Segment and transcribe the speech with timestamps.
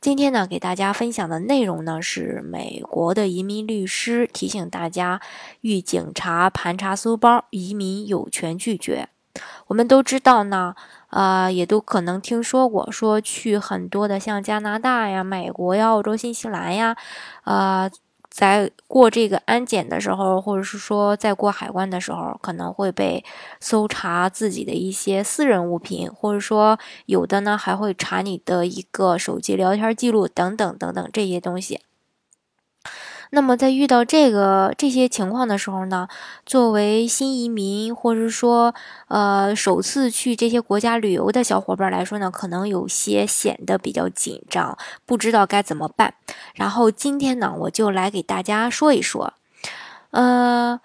[0.00, 5.20] 今天呢，给大家分享的内容呢是美国的移民律师提醒大家，
[5.62, 9.08] 遇警察盘查搜包，移民有权拒绝。
[9.66, 10.74] 我们都知道呢，
[11.10, 16.96] 呃，也都可能听说过，说去很多的像加拿大呀、美国呀、澳洲、新西兰呀，
[17.44, 17.90] 呃。
[18.38, 23.24] 在过这个安检的时候，或者是说在过海关的时候，可能会被
[23.58, 31.80] 搜查自己的一些私人物品，或者说有的呢还会查你的一个手机聊天记录等等等等这些东西。
[33.30, 36.08] 那么在遇到这个这些情况的时候呢，
[36.46, 38.74] 作为新移民或者说
[39.08, 46.14] 呃首次去这些国家旅游的小伙伴来说呢，可能有些显得比较紧张，不知道该怎么办。
[46.54, 49.34] 然后今天呢，我就来给大家说一说，
[50.10, 50.80] 呃，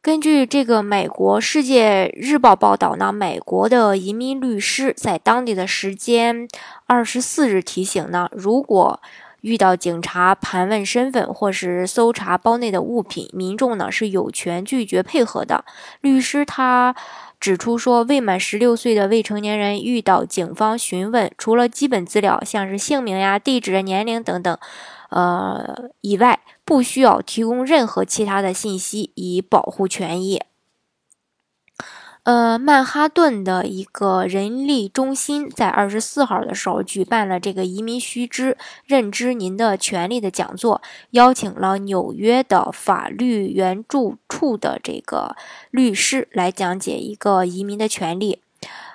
[0.00, 6.48] 根据这个美国《世界日报》报道呢，美国的移民律师在当地的时间
[6.86, 9.00] 二十四日提醒呢，如果
[9.42, 15.64] 遇到警察盘问身份或是搜查包内的物品，民众呢是有权拒绝配合的。
[16.00, 16.94] 律师他
[17.38, 24.58] 指出说，未满十六岁的未成年人遇到警方询问，除了基本资料，像是姓名呀、地址、年龄等等，
[25.08, 30.42] 呃以外，不需要提供任何其他的信息，以保护权益。
[32.30, 45.34] 呃，曼哈顿的一个人力中心在二十四号的时候举办了这个移民须知、认知您的权利的讲座，邀请了纽约的法律援助处的这个
[45.72, 48.38] 律师来讲解一个移民的权利。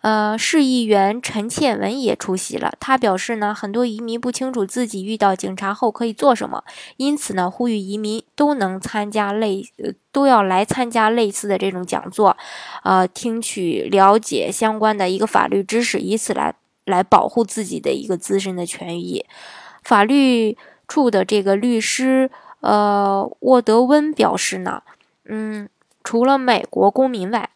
[0.00, 2.72] 呃，市议员陈倩文也出席了。
[2.78, 6.62] 他表示呢，很多移民不清楚自己遇到警察后可以做什么，
[6.98, 12.36] 因此呢，呼吁移民都能参加类，呃，都要来参加类似的这种讲座，
[12.84, 16.54] 呃，听取了解相关的一个法律知识，以此来
[16.84, 19.26] 来保护自己的一个自身的权益。
[19.82, 20.56] 法律
[20.86, 24.84] 处的这个律师，呃，沃德温表示呢，
[25.24, 25.68] 嗯，
[26.04, 27.50] 除了美国公民外，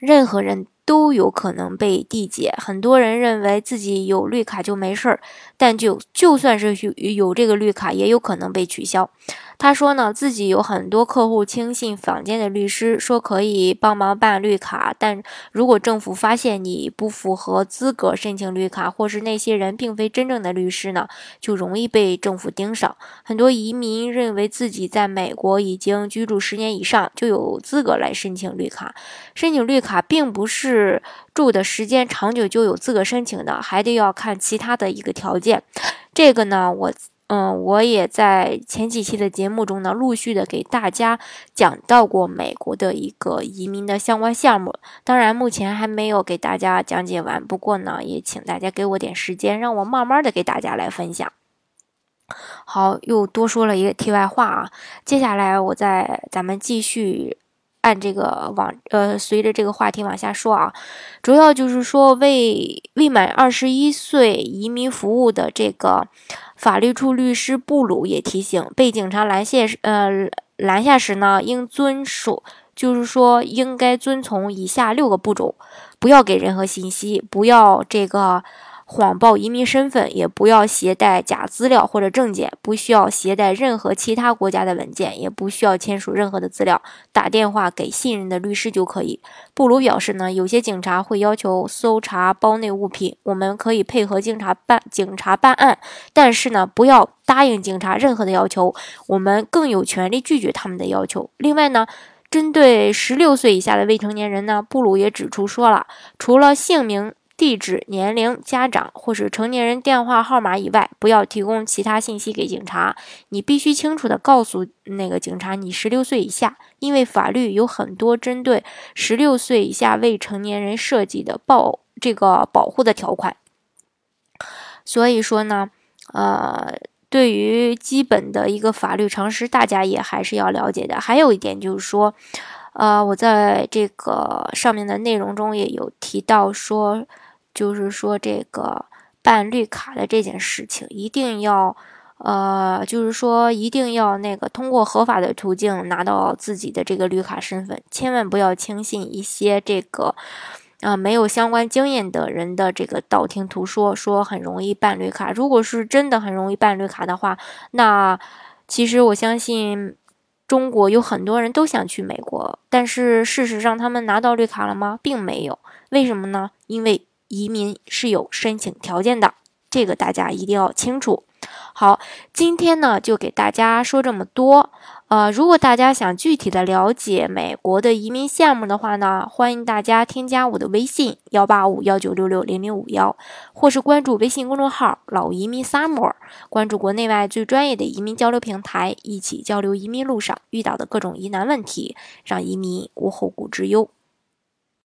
[0.00, 0.66] 任何人。
[0.88, 2.54] 都有可能被递解。
[2.56, 5.20] 很多人认为自己有绿卡就没事儿，
[5.58, 9.10] 但就就算是有有这个绿卡，也有可能被取消。
[9.58, 21.08] 他说呢，自己有很多客户轻信坊间的律师，说可以帮忙办绿卡，但如果政府发现你不符合资格申请绿卡，或是那些人并非真正的律师呢，
[21.40, 22.96] 就容易被政府盯上。
[23.24, 28.94] 很多移民认为自己在美国已经居住十年以上，就有资格来申请绿卡。
[29.34, 31.02] 申请绿卡并不是是
[31.34, 35.62] 住的时间长久就有资格申请的，还得要看其他的一个条件。
[36.14, 36.92] 这个呢，我。
[37.30, 41.18] 嗯，我也在前几期的节目中呢，陆续的给大家
[41.54, 44.72] 讲到过美国的一个移民的相关项目。
[45.04, 47.46] 当然，目前还没有给大家讲解完。
[47.46, 51.30] 不过呢，也请大家给我点时间，让我慢慢的给大家来分享。
[52.64, 54.70] 好，又多说了一个题外话啊。
[55.04, 57.36] 接下来，我再咱们继续
[57.82, 60.72] 按这个往呃，随着这个话题往下说啊。
[61.22, 66.08] 主要就是说，为未满二十一岁移民服务的这个。
[66.56, 72.42] 法律处律师布鲁也提醒，被警察拦下时，呃，拦下时呢，应遵守，
[72.74, 75.54] 就是说，应该遵从以下六个步骤：
[76.00, 78.42] 不要给任何信息，不要这个。
[78.90, 86.80] 谎报移民身份，也不要携带假资料或者证件，不需要携带任何其他国家的文件，也不需要签署任何的资料。
[87.12, 89.20] 打电话给信任的律师就可以。
[89.52, 95.78] 布鲁表示呢，有些警察会要求搜查包内物品，我们可以配合警察办警察办案，
[96.14, 98.74] 但是呢，不要答应警察任何的要求，
[99.08, 101.28] 我们更有权利拒绝他们的要求。
[101.36, 101.86] 另外呢，
[102.30, 105.86] 针对十六岁以下的未成年人呢，布鲁也指出说了，
[106.18, 107.12] 除了姓名。
[107.38, 112.96] 地址、年龄、家长或是成年人电话号码以外，不要提供其他信息给警察。
[113.28, 123.36] 你必须清楚地告诉那个警察你十六岁以下，因为法律有很多针对十六岁以下未成年人设计的保这个保护的条款。
[124.84, 125.70] 所以说呢，
[126.14, 126.74] 呃，
[127.08, 131.00] 对于基本的一个法律常识，大家也还是要了解的。
[131.00, 132.12] 还有一点就是说，
[132.72, 137.06] 呃，我在这个上面的内容中也有提到说。
[137.54, 138.86] 就是说，这个
[139.22, 141.76] 办绿卡的这件事情，一定要，
[142.18, 150.14] 呃，就是说一定要那个通过合法的途径拿到自己的这个绿卡身份，千万不要轻信一些这个
[150.80, 155.32] 啊没有相关经验的人的这个道听途说，说很容易办绿卡。
[155.32, 157.36] 如果是真的很容易办绿卡的话，
[157.72, 158.18] 那
[158.66, 159.96] 其实我相信。
[160.48, 164.98] 中国有很多人都想去美国，但是事实上他们拿到绿卡了吗？
[165.02, 165.58] 并没有。
[165.90, 166.52] 为什么呢？
[166.68, 169.34] 因为移民是有申请条件的，
[169.70, 171.24] 这个大家一定要清楚。
[171.72, 172.00] 好，
[172.32, 174.70] 今天呢就给大家说这么多。
[175.06, 183.16] 呃，如果大家想具体的了解美国的移民项目的话呢，欢迎大家添加我的微信幺八五幺九六六零零五幺，
[183.52, 186.12] 或是关注微信公众号“老移民 summer”，
[186.50, 193.88] 关注国内外最专业的移民交流平台，一起交流移民路上遇到的各种疑难问题，让移民无后顾之忧。